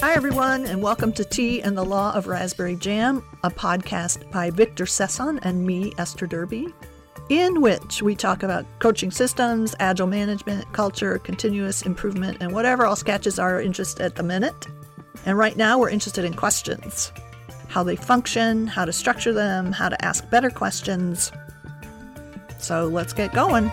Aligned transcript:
Hi, 0.00 0.14
everyone, 0.14 0.64
and 0.66 0.80
welcome 0.80 1.12
to 1.14 1.24
Tea 1.24 1.60
and 1.60 1.76
the 1.76 1.84
Law 1.84 2.14
of 2.14 2.28
Raspberry 2.28 2.76
Jam, 2.76 3.20
a 3.42 3.50
podcast 3.50 4.30
by 4.30 4.48
Victor 4.48 4.84
Sesson 4.84 5.40
and 5.42 5.66
me, 5.66 5.92
Esther 5.98 6.28
Derby, 6.28 6.72
in 7.30 7.60
which 7.60 8.00
we 8.00 8.14
talk 8.14 8.44
about 8.44 8.64
coaching 8.78 9.10
systems, 9.10 9.74
agile 9.80 10.06
management, 10.06 10.72
culture, 10.72 11.18
continuous 11.18 11.82
improvement, 11.82 12.36
and 12.40 12.52
whatever 12.52 12.86
else 12.86 13.02
catches 13.02 13.40
our 13.40 13.60
interest 13.60 14.00
at 14.00 14.14
the 14.14 14.22
minute. 14.22 14.68
And 15.26 15.36
right 15.36 15.56
now, 15.56 15.80
we're 15.80 15.90
interested 15.90 16.24
in 16.24 16.32
questions 16.32 17.10
how 17.66 17.82
they 17.82 17.96
function, 17.96 18.68
how 18.68 18.84
to 18.84 18.92
structure 18.92 19.32
them, 19.32 19.72
how 19.72 19.88
to 19.88 20.04
ask 20.04 20.30
better 20.30 20.48
questions. 20.48 21.32
So 22.60 22.86
let's 22.86 23.12
get 23.12 23.32
going. 23.32 23.68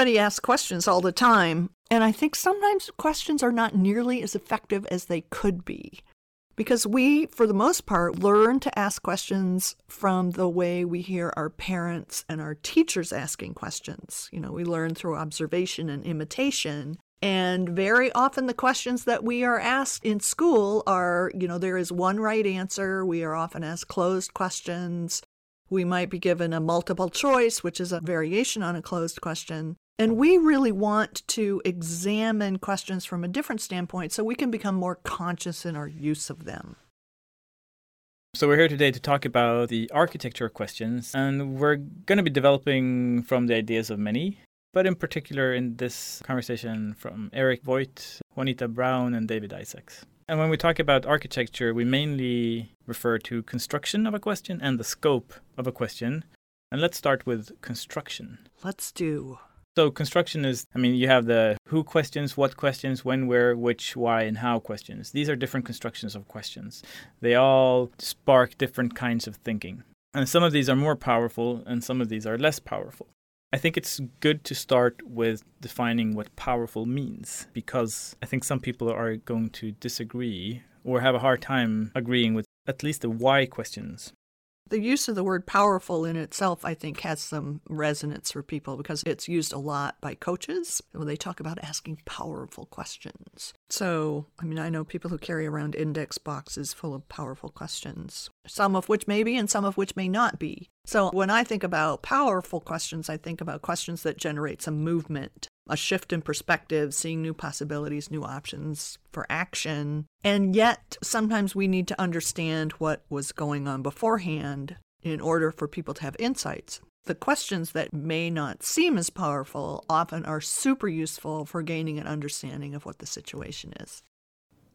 Everybody 0.00 0.18
asks 0.18 0.40
questions 0.40 0.88
all 0.88 1.02
the 1.02 1.12
time, 1.12 1.68
and 1.90 2.02
I 2.02 2.10
think 2.10 2.34
sometimes 2.34 2.90
questions 2.96 3.42
are 3.42 3.52
not 3.52 3.74
nearly 3.74 4.22
as 4.22 4.34
effective 4.34 4.86
as 4.86 5.04
they 5.04 5.20
could 5.28 5.62
be. 5.62 6.00
Because 6.56 6.86
we, 6.86 7.26
for 7.26 7.46
the 7.46 7.52
most 7.52 7.84
part, 7.84 8.18
learn 8.18 8.60
to 8.60 8.78
ask 8.78 9.02
questions 9.02 9.76
from 9.88 10.30
the 10.30 10.48
way 10.48 10.86
we 10.86 11.02
hear 11.02 11.34
our 11.36 11.50
parents 11.50 12.24
and 12.30 12.40
our 12.40 12.54
teachers 12.54 13.12
asking 13.12 13.52
questions. 13.52 14.30
You 14.32 14.40
know, 14.40 14.52
we 14.52 14.64
learn 14.64 14.94
through 14.94 15.16
observation 15.16 15.90
and 15.90 16.02
imitation. 16.02 16.96
And 17.20 17.68
very 17.68 18.10
often, 18.12 18.46
the 18.46 18.54
questions 18.54 19.04
that 19.04 19.22
we 19.22 19.44
are 19.44 19.60
asked 19.60 20.02
in 20.02 20.20
school 20.20 20.82
are, 20.86 21.30
you 21.38 21.46
know, 21.46 21.58
there 21.58 21.76
is 21.76 21.92
one 21.92 22.18
right 22.18 22.46
answer. 22.46 23.04
We 23.04 23.22
are 23.22 23.34
often 23.34 23.62
asked 23.62 23.88
closed 23.88 24.32
questions. 24.32 25.20
We 25.68 25.84
might 25.84 26.08
be 26.08 26.18
given 26.18 26.54
a 26.54 26.58
multiple 26.58 27.10
choice, 27.10 27.62
which 27.62 27.82
is 27.82 27.92
a 27.92 28.00
variation 28.00 28.62
on 28.62 28.76
a 28.76 28.82
closed 28.82 29.20
question. 29.20 29.76
And 30.00 30.16
we 30.16 30.38
really 30.38 30.72
want 30.72 31.28
to 31.28 31.60
examine 31.62 32.58
questions 32.58 33.04
from 33.04 33.22
a 33.22 33.28
different 33.28 33.60
standpoint 33.60 34.12
so 34.12 34.24
we 34.24 34.34
can 34.34 34.50
become 34.50 34.74
more 34.74 34.94
conscious 34.94 35.66
in 35.66 35.76
our 35.76 35.86
use 35.86 36.30
of 36.30 36.46
them. 36.46 36.76
So, 38.34 38.48
we're 38.48 38.56
here 38.56 38.68
today 38.68 38.90
to 38.92 38.98
talk 38.98 39.26
about 39.26 39.68
the 39.68 39.90
architecture 39.92 40.46
of 40.46 40.54
questions, 40.54 41.14
and 41.14 41.56
we're 41.56 41.76
going 41.76 42.16
to 42.16 42.22
be 42.22 42.30
developing 42.30 43.24
from 43.24 43.46
the 43.46 43.54
ideas 43.54 43.90
of 43.90 43.98
many, 43.98 44.38
but 44.72 44.86
in 44.86 44.94
particular 44.94 45.52
in 45.52 45.76
this 45.76 46.22
conversation 46.24 46.94
from 46.94 47.28
Eric 47.34 47.62
Vogt, 47.62 48.22
Juanita 48.34 48.68
Brown, 48.68 49.12
and 49.12 49.28
David 49.28 49.52
Isaacs. 49.52 50.06
And 50.26 50.38
when 50.38 50.48
we 50.48 50.56
talk 50.56 50.78
about 50.78 51.04
architecture, 51.04 51.74
we 51.74 51.84
mainly 51.84 52.72
refer 52.86 53.18
to 53.18 53.42
construction 53.42 54.06
of 54.06 54.14
a 54.14 54.18
question 54.18 54.60
and 54.62 54.80
the 54.80 54.84
scope 54.84 55.34
of 55.58 55.66
a 55.66 55.72
question. 55.72 56.24
And 56.72 56.80
let's 56.80 56.96
start 56.96 57.26
with 57.26 57.60
construction. 57.60 58.48
Let's 58.64 58.92
do. 58.92 59.40
So, 59.76 59.90
construction 59.90 60.44
is, 60.44 60.66
I 60.74 60.78
mean, 60.78 60.94
you 60.94 61.06
have 61.06 61.26
the 61.26 61.56
who 61.68 61.84
questions, 61.84 62.36
what 62.36 62.56
questions, 62.56 63.04
when, 63.04 63.28
where, 63.28 63.56
which, 63.56 63.96
why, 63.96 64.22
and 64.22 64.38
how 64.38 64.58
questions. 64.58 65.12
These 65.12 65.28
are 65.28 65.36
different 65.36 65.64
constructions 65.64 66.16
of 66.16 66.26
questions. 66.26 66.82
They 67.20 67.36
all 67.36 67.90
spark 67.98 68.58
different 68.58 68.96
kinds 68.96 69.28
of 69.28 69.36
thinking. 69.36 69.84
And 70.12 70.28
some 70.28 70.42
of 70.42 70.52
these 70.52 70.68
are 70.68 70.74
more 70.74 70.96
powerful, 70.96 71.62
and 71.66 71.84
some 71.84 72.00
of 72.00 72.08
these 72.08 72.26
are 72.26 72.36
less 72.36 72.58
powerful. 72.58 73.06
I 73.52 73.58
think 73.58 73.76
it's 73.76 74.00
good 74.20 74.44
to 74.44 74.54
start 74.54 75.02
with 75.04 75.42
defining 75.60 76.14
what 76.14 76.34
powerful 76.36 76.86
means 76.86 77.46
because 77.52 78.14
I 78.22 78.26
think 78.26 78.44
some 78.44 78.60
people 78.60 78.90
are 78.90 79.16
going 79.16 79.50
to 79.50 79.72
disagree 79.72 80.62
or 80.84 81.00
have 81.00 81.16
a 81.16 81.20
hard 81.20 81.42
time 81.42 81.90
agreeing 81.94 82.34
with 82.34 82.46
at 82.66 82.82
least 82.84 83.02
the 83.02 83.10
why 83.10 83.46
questions. 83.46 84.12
The 84.70 84.80
use 84.80 85.08
of 85.08 85.16
the 85.16 85.24
word 85.24 85.46
powerful 85.46 86.04
in 86.04 86.14
itself, 86.14 86.64
I 86.64 86.74
think, 86.74 87.00
has 87.00 87.20
some 87.20 87.60
resonance 87.68 88.30
for 88.30 88.40
people 88.40 88.76
because 88.76 89.02
it's 89.04 89.28
used 89.28 89.52
a 89.52 89.58
lot 89.58 90.00
by 90.00 90.14
coaches 90.14 90.80
when 90.92 91.08
they 91.08 91.16
talk 91.16 91.40
about 91.40 91.58
asking 91.58 92.02
powerful 92.04 92.66
questions. 92.66 93.52
So, 93.68 94.26
I 94.38 94.44
mean, 94.44 94.60
I 94.60 94.68
know 94.68 94.84
people 94.84 95.10
who 95.10 95.18
carry 95.18 95.44
around 95.44 95.74
index 95.74 96.18
boxes 96.18 96.72
full 96.72 96.94
of 96.94 97.08
powerful 97.08 97.50
questions, 97.50 98.30
some 98.46 98.76
of 98.76 98.88
which 98.88 99.08
may 99.08 99.24
be 99.24 99.36
and 99.36 99.50
some 99.50 99.64
of 99.64 99.76
which 99.76 99.96
may 99.96 100.08
not 100.08 100.38
be. 100.38 100.68
So, 100.84 101.10
when 101.10 101.30
I 101.30 101.42
think 101.42 101.64
about 101.64 102.02
powerful 102.02 102.60
questions, 102.60 103.10
I 103.10 103.16
think 103.16 103.40
about 103.40 103.62
questions 103.62 104.04
that 104.04 104.18
generate 104.18 104.62
some 104.62 104.84
movement, 104.84 105.48
a 105.70 105.76
shift 105.76 106.12
in 106.12 106.20
perspective, 106.20 106.92
seeing 106.92 107.22
new 107.22 107.32
possibilities, 107.32 108.10
new 108.10 108.22
options 108.22 108.98
for 109.12 109.24
action. 109.30 110.06
And 110.22 110.54
yet, 110.54 110.98
sometimes 111.02 111.54
we 111.54 111.68
need 111.68 111.88
to 111.88 112.00
understand 112.00 112.72
what 112.72 113.04
was 113.08 113.32
going 113.32 113.66
on 113.66 113.82
beforehand 113.82 114.76
in 115.02 115.20
order 115.20 115.50
for 115.50 115.66
people 115.68 115.94
to 115.94 116.02
have 116.02 116.16
insights. 116.18 116.80
The 117.04 117.14
questions 117.14 117.72
that 117.72 117.94
may 117.94 118.28
not 118.28 118.62
seem 118.62 118.98
as 118.98 119.08
powerful 119.08 119.84
often 119.88 120.26
are 120.26 120.40
super 120.40 120.88
useful 120.88 121.46
for 121.46 121.62
gaining 121.62 121.98
an 121.98 122.06
understanding 122.06 122.74
of 122.74 122.84
what 122.84 122.98
the 122.98 123.06
situation 123.06 123.72
is. 123.80 124.02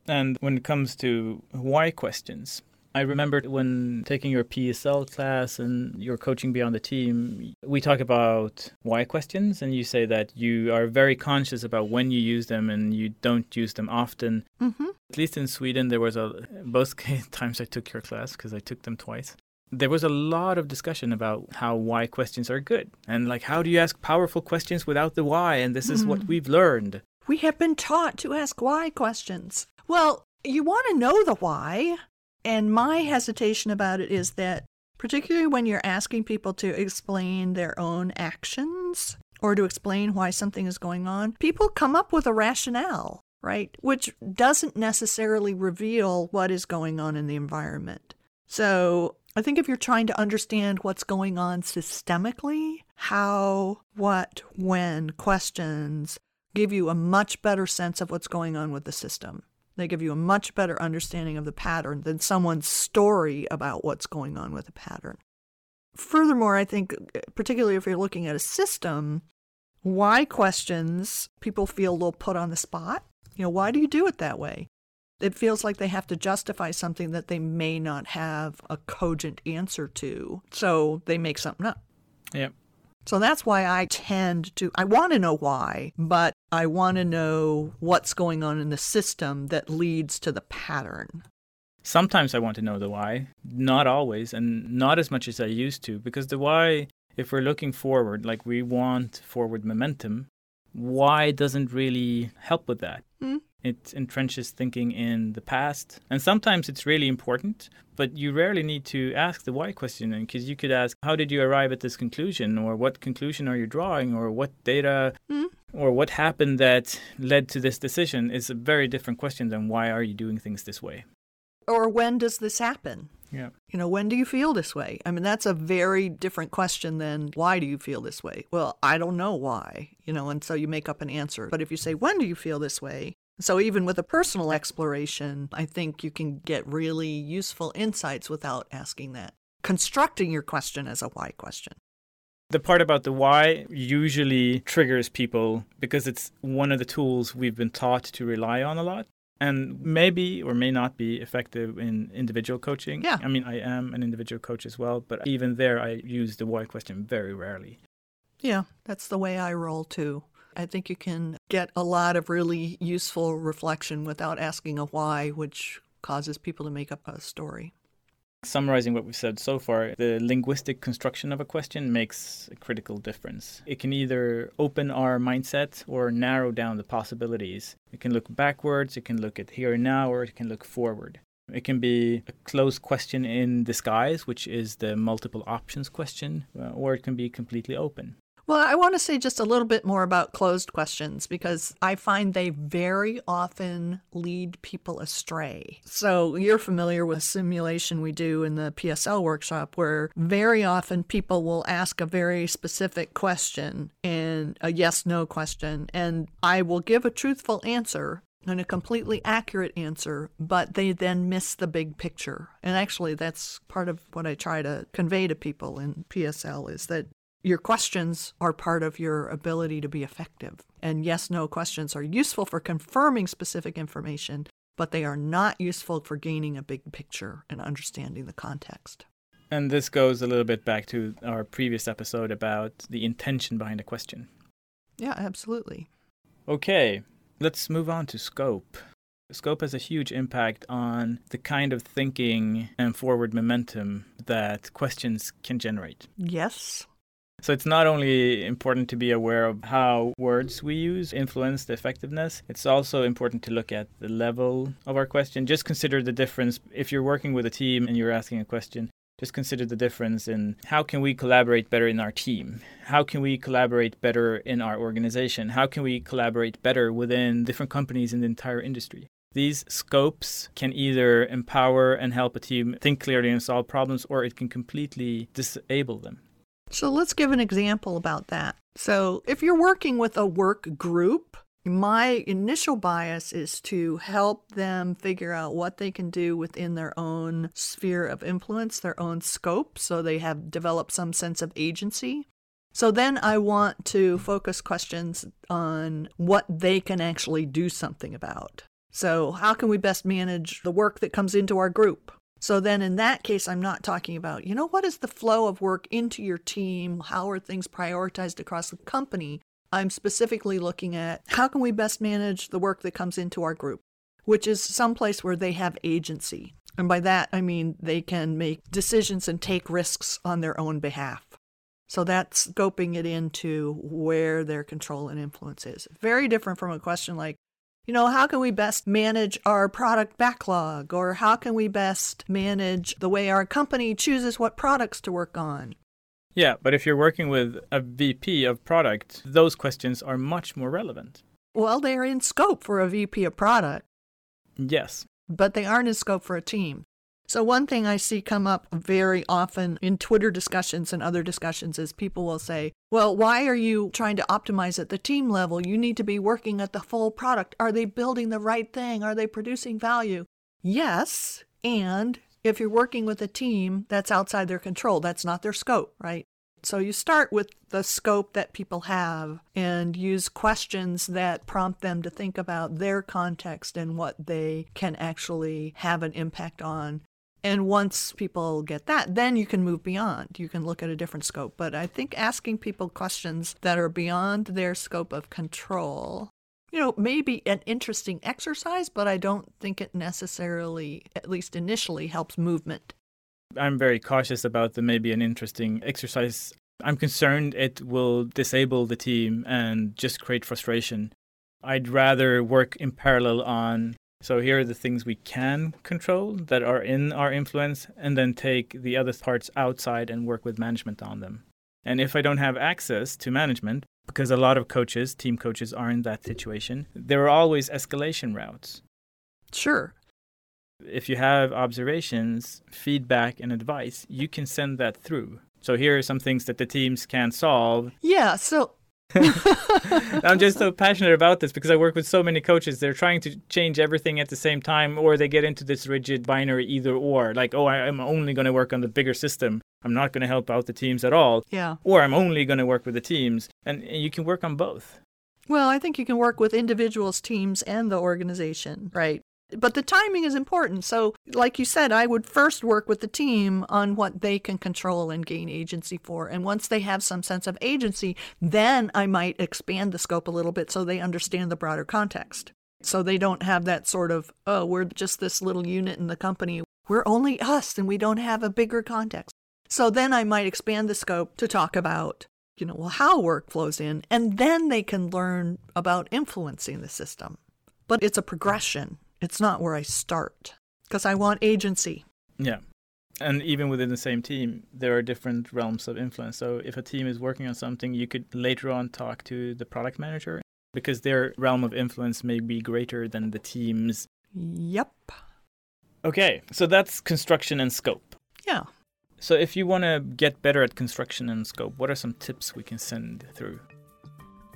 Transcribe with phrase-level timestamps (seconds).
[0.07, 2.61] And when it comes to why questions,
[2.95, 7.99] I remember when taking your PSL class and your coaching beyond the team, we talk
[7.99, 12.47] about why questions, and you say that you are very conscious about when you use
[12.47, 14.45] them and you don't use them often.
[14.61, 14.85] Mm-hmm.
[15.11, 16.95] At least in Sweden, there was a both
[17.31, 19.35] times I took your class because I took them twice.
[19.73, 23.61] There was a lot of discussion about how why questions are good and like how
[23.61, 26.11] do you ask powerful questions without the why, and this is mm-hmm.
[26.11, 27.01] what we've learned.
[27.27, 29.67] We have been taught to ask why questions.
[29.85, 31.97] Well, you want to know the why.
[32.45, 34.65] And my hesitation about it is that,
[34.99, 40.67] particularly when you're asking people to explain their own actions or to explain why something
[40.67, 43.75] is going on, people come up with a rationale, right?
[43.81, 48.13] Which doesn't necessarily reveal what is going on in the environment.
[48.45, 55.09] So I think if you're trying to understand what's going on systemically, how, what, when
[55.09, 56.19] questions
[56.53, 59.41] give you a much better sense of what's going on with the system.
[59.77, 64.05] They give you a much better understanding of the pattern than someone's story about what's
[64.05, 65.17] going on with a pattern.
[65.95, 66.93] Furthermore, I think,
[67.35, 69.21] particularly if you're looking at a system,
[69.81, 73.03] why questions people feel a little put on the spot.
[73.35, 74.67] You know, why do you do it that way?
[75.19, 79.41] It feels like they have to justify something that they may not have a cogent
[79.45, 80.41] answer to.
[80.51, 81.81] So they make something up.
[82.33, 82.53] Yep.
[83.05, 87.05] So that's why I tend to, I want to know why, but I want to
[87.05, 91.23] know what's going on in the system that leads to the pattern.
[91.83, 95.45] Sometimes I want to know the why, not always, and not as much as I
[95.45, 100.27] used to, because the why, if we're looking forward, like we want forward momentum,
[100.73, 103.03] why doesn't really help with that.
[103.21, 103.41] Mm.
[103.65, 105.99] It entrenches thinking in the past.
[106.11, 110.47] And sometimes it's really important, but you rarely need to ask the why question because
[110.47, 112.59] you could ask, How did you arrive at this conclusion?
[112.59, 114.13] Or what conclusion are you drawing?
[114.13, 115.47] Or what data mm.
[115.73, 119.89] or what happened that led to this decision is a very different question than why
[119.89, 121.05] are you doing things this way?
[121.67, 123.09] Or when does this happen?
[123.31, 123.49] Yeah.
[123.71, 124.99] You know, when do you feel this way?
[125.07, 128.45] I mean, that's a very different question than why do you feel this way?
[128.51, 131.47] Well, I don't know why, you know, and so you make up an answer.
[131.49, 133.15] But if you say, when do you feel this way?
[133.39, 138.67] So, even with a personal exploration, I think you can get really useful insights without
[138.71, 141.73] asking that, constructing your question as a why question.
[142.51, 147.55] The part about the why usually triggers people because it's one of the tools we've
[147.55, 149.07] been taught to rely on a lot
[149.41, 153.01] and maybe or may not be effective in individual coaching.
[153.01, 153.17] Yeah.
[153.21, 156.45] I mean, I am an individual coach as well, but even there, I use the
[156.45, 157.79] why question very rarely.
[158.39, 160.23] Yeah, that's the way I roll too.
[160.55, 165.29] I think you can get a lot of really useful reflection without asking a why,
[165.29, 167.73] which causes people to make up a story.
[168.43, 172.97] Summarizing what we've said so far, the linguistic construction of a question makes a critical
[172.97, 173.63] difference.
[173.65, 177.75] It can either open our mindset or narrow down the possibilities.
[177.91, 180.63] It can look backwards, it can look at here and now, or it can look
[180.63, 181.19] forward.
[181.51, 186.69] It can be a closed question in disguise, which is the multiple options question, uh,
[186.69, 188.15] or it can be completely open.
[188.47, 191.95] Well, I want to say just a little bit more about closed questions because I
[191.95, 195.79] find they very often lead people astray.
[195.85, 201.43] So, you're familiar with simulation we do in the PSL workshop where very often people
[201.43, 207.03] will ask a very specific question and a yes no question, and I will give
[207.05, 212.49] a truthful answer and a completely accurate answer, but they then miss the big picture.
[212.61, 216.85] And actually, that's part of what I try to convey to people in PSL is
[216.87, 217.07] that
[217.45, 220.61] your questions are part of your ability to be effective.
[220.81, 224.47] And yes no questions are useful for confirming specific information,
[224.77, 229.05] but they are not useful for gaining a big picture and understanding the context.
[229.51, 233.79] And this goes a little bit back to our previous episode about the intention behind
[233.79, 234.27] a question.
[234.97, 235.87] Yeah, absolutely.
[236.47, 237.03] Okay,
[237.39, 238.75] let's move on to scope.
[239.31, 245.31] Scope has a huge impact on the kind of thinking and forward momentum that questions
[245.43, 246.07] can generate.
[246.17, 246.87] Yes.
[247.45, 251.73] So it's not only important to be aware of how words we use influence the
[251.73, 255.45] effectiveness, it's also important to look at the level of our question.
[255.45, 258.89] Just consider the difference if you're working with a team and you're asking a question.
[259.19, 262.61] Just consider the difference in how can we collaborate better in our team?
[262.85, 265.49] How can we collaborate better in our organization?
[265.49, 269.07] How can we collaborate better within different companies in the entire industry?
[269.33, 274.23] These scopes can either empower and help a team think clearly and solve problems, or
[274.23, 276.21] it can completely disable them.
[276.69, 278.55] So let's give an example about that.
[278.75, 284.93] So if you're working with a work group, my initial bias is to help them
[284.93, 289.79] figure out what they can do within their own sphere of influence, their own scope,
[289.79, 292.27] so they have developed some sense of agency.
[292.71, 298.63] So then I want to focus questions on what they can actually do something about.
[298.91, 302.11] So, how can we best manage the work that comes into our group?
[302.45, 305.47] So then in that case, I'm not talking about, you know, what is the flow
[305.47, 306.99] of work into your team?
[306.99, 309.41] How are things prioritized across the company?
[309.71, 313.55] I'm specifically looking at how can we best manage the work that comes into our
[313.55, 313.81] group,
[314.25, 316.53] which is someplace where they have agency.
[316.77, 320.79] And by that, I mean they can make decisions and take risks on their own
[320.79, 321.25] behalf.
[321.89, 325.87] So that's scoping it into where their control and influence is.
[325.99, 327.37] Very different from a question like,
[327.85, 330.93] you know, how can we best manage our product backlog?
[330.93, 335.37] Or how can we best manage the way our company chooses what products to work
[335.37, 335.75] on?
[336.33, 340.69] Yeah, but if you're working with a VP of product, those questions are much more
[340.69, 341.23] relevant.
[341.53, 343.85] Well, they're in scope for a VP of product.
[344.57, 345.05] Yes.
[345.29, 346.83] But they aren't in scope for a team.
[347.27, 351.79] So, one thing I see come up very often in Twitter discussions and other discussions
[351.79, 355.65] is people will say, Well, why are you trying to optimize at the team level?
[355.65, 357.55] You need to be working at the full product.
[357.59, 359.03] Are they building the right thing?
[359.03, 360.25] Are they producing value?
[360.61, 361.43] Yes.
[361.63, 364.99] And if you're working with a team, that's outside their control.
[364.99, 366.25] That's not their scope, right?
[366.61, 372.01] So you start with the scope that people have and use questions that prompt them
[372.01, 377.01] to think about their context and what they can actually have an impact on.
[377.45, 380.29] And once people get that, then you can move beyond.
[380.37, 381.53] You can look at a different scope.
[381.57, 386.31] But I think asking people questions that are beyond their scope of control,
[386.71, 392.07] you know, maybe an interesting exercise, but I don't think it necessarily, at least initially,
[392.07, 392.95] helps movement.
[393.55, 396.51] I'm very cautious about the maybe an interesting exercise.
[396.83, 401.13] I'm concerned it will disable the team and just create frustration.
[401.63, 406.63] I'd rather work in parallel on so here are the things we can control that
[406.63, 411.01] are in our influence, and then take the other parts outside and work with management
[411.01, 411.43] on them.
[411.83, 415.73] And if I don't have access to management, because a lot of coaches, team coaches,
[415.73, 418.81] are in that situation, there are always escalation routes.
[419.51, 419.93] Sure.
[420.83, 425.39] If you have observations, feedback, and advice, you can send that through.
[425.61, 427.91] So here are some things that the teams can solve.
[428.01, 428.73] Yeah, so
[429.15, 432.79] I'm just so passionate about this because I work with so many coaches.
[432.79, 436.25] They're trying to change everything at the same time, or they get into this rigid
[436.25, 439.93] binary either or, like, oh, I'm only going to work on the bigger system, I'm
[439.93, 441.75] not going to help out the teams at all, Yeah.
[441.83, 443.49] or I'm only going to work with the teams.
[443.65, 444.99] And, and you can work on both.
[445.47, 449.21] Well, I think you can work with individuals, teams, and the organization, right?
[449.51, 450.83] But the timing is important.
[450.83, 454.57] So, like you said, I would first work with the team on what they can
[454.57, 456.27] control and gain agency for.
[456.27, 460.31] And once they have some sense of agency, then I might expand the scope a
[460.31, 462.53] little bit so they understand the broader context.
[462.81, 466.15] So they don't have that sort of, oh, we're just this little unit in the
[466.15, 466.63] company.
[466.87, 469.33] We're only us and we don't have a bigger context.
[469.69, 473.49] So then I might expand the scope to talk about you know, well, how work
[473.49, 477.37] flows in, and then they can learn about influencing the system.
[477.87, 478.97] But it's a progression.
[479.25, 480.53] It's not where I start
[480.83, 482.05] because I want agency.
[482.37, 482.59] Yeah.
[483.19, 486.37] And even within the same team, there are different realms of influence.
[486.37, 489.65] So if a team is working on something, you could later on talk to the
[489.65, 490.43] product manager
[490.75, 494.05] because their realm of influence may be greater than the team's.
[494.35, 494.91] Yep.
[496.03, 498.15] Okay, so that's construction and scope.
[498.45, 498.65] Yeah.
[499.19, 502.55] So if you want to get better at construction and scope, what are some tips
[502.55, 503.59] we can send through?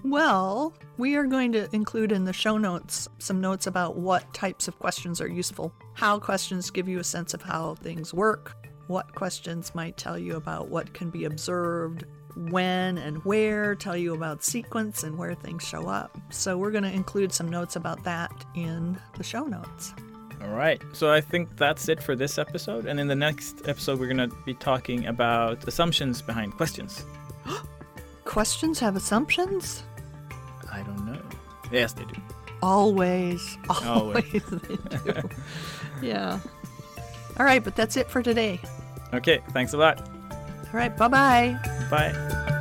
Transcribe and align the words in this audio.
Well, 0.03 0.73
we 0.97 1.15
are 1.15 1.25
going 1.25 1.51
to 1.51 1.67
include 1.75 2.11
in 2.11 2.23
the 2.23 2.33
show 2.33 2.57
notes 2.57 3.09
some 3.17 3.41
notes 3.41 3.67
about 3.67 3.97
what 3.97 4.33
types 4.33 4.67
of 4.67 4.79
questions 4.79 5.19
are 5.19 5.27
useful, 5.27 5.73
how 5.93 6.19
questions 6.19 6.69
give 6.71 6.87
you 6.87 6.99
a 6.99 7.03
sense 7.03 7.33
of 7.33 7.41
how 7.41 7.75
things 7.75 8.13
work, 8.13 8.55
what 8.87 9.13
questions 9.13 9.75
might 9.75 9.97
tell 9.97 10.17
you 10.17 10.35
about 10.35 10.69
what 10.69 10.93
can 10.93 11.09
be 11.09 11.25
observed, 11.25 12.05
when 12.35 12.97
and 12.97 13.17
where, 13.25 13.75
tell 13.75 13.97
you 13.97 14.13
about 14.13 14.43
sequence 14.43 15.03
and 15.03 15.17
where 15.17 15.35
things 15.35 15.63
show 15.63 15.87
up. 15.87 16.17
So 16.29 16.57
we're 16.57 16.71
going 16.71 16.85
to 16.85 16.91
include 16.91 17.33
some 17.33 17.49
notes 17.49 17.75
about 17.75 18.03
that 18.05 18.31
in 18.55 18.97
the 19.17 19.23
show 19.23 19.43
notes. 19.43 19.93
All 20.41 20.55
right. 20.55 20.81
So 20.93 21.11
I 21.11 21.19
think 21.19 21.57
that's 21.57 21.89
it 21.89 22.01
for 22.01 22.15
this 22.15 22.37
episode. 22.37 22.85
And 22.85 22.99
in 22.99 23.07
the 23.07 23.15
next 23.15 23.67
episode, 23.67 23.99
we're 23.99 24.13
going 24.13 24.29
to 24.29 24.35
be 24.45 24.53
talking 24.53 25.05
about 25.07 25.67
assumptions 25.67 26.21
behind 26.21 26.55
questions. 26.55 27.05
Questions 28.25 28.77
have 28.79 28.95
assumptions? 28.95 29.83
I 31.69 31.73
don't 31.73 31.73
know. 31.73 31.79
Yes, 31.79 31.93
they 31.93 32.03
do. 32.05 32.15
Always. 32.61 33.57
Always. 33.69 33.85
Always 33.85 34.43
they 34.45 34.75
do. 35.11 35.29
yeah. 36.01 36.39
All 37.37 37.45
right, 37.45 37.63
but 37.63 37.75
that's 37.75 37.95
it 37.97 38.09
for 38.09 38.21
today. 38.21 38.59
Okay. 39.13 39.41
Thanks 39.51 39.73
a 39.73 39.77
lot. 39.77 40.01
All 40.01 40.73
right, 40.73 40.95
bye 40.95 41.07
bye. 41.07 41.57
Bye. 41.89 42.55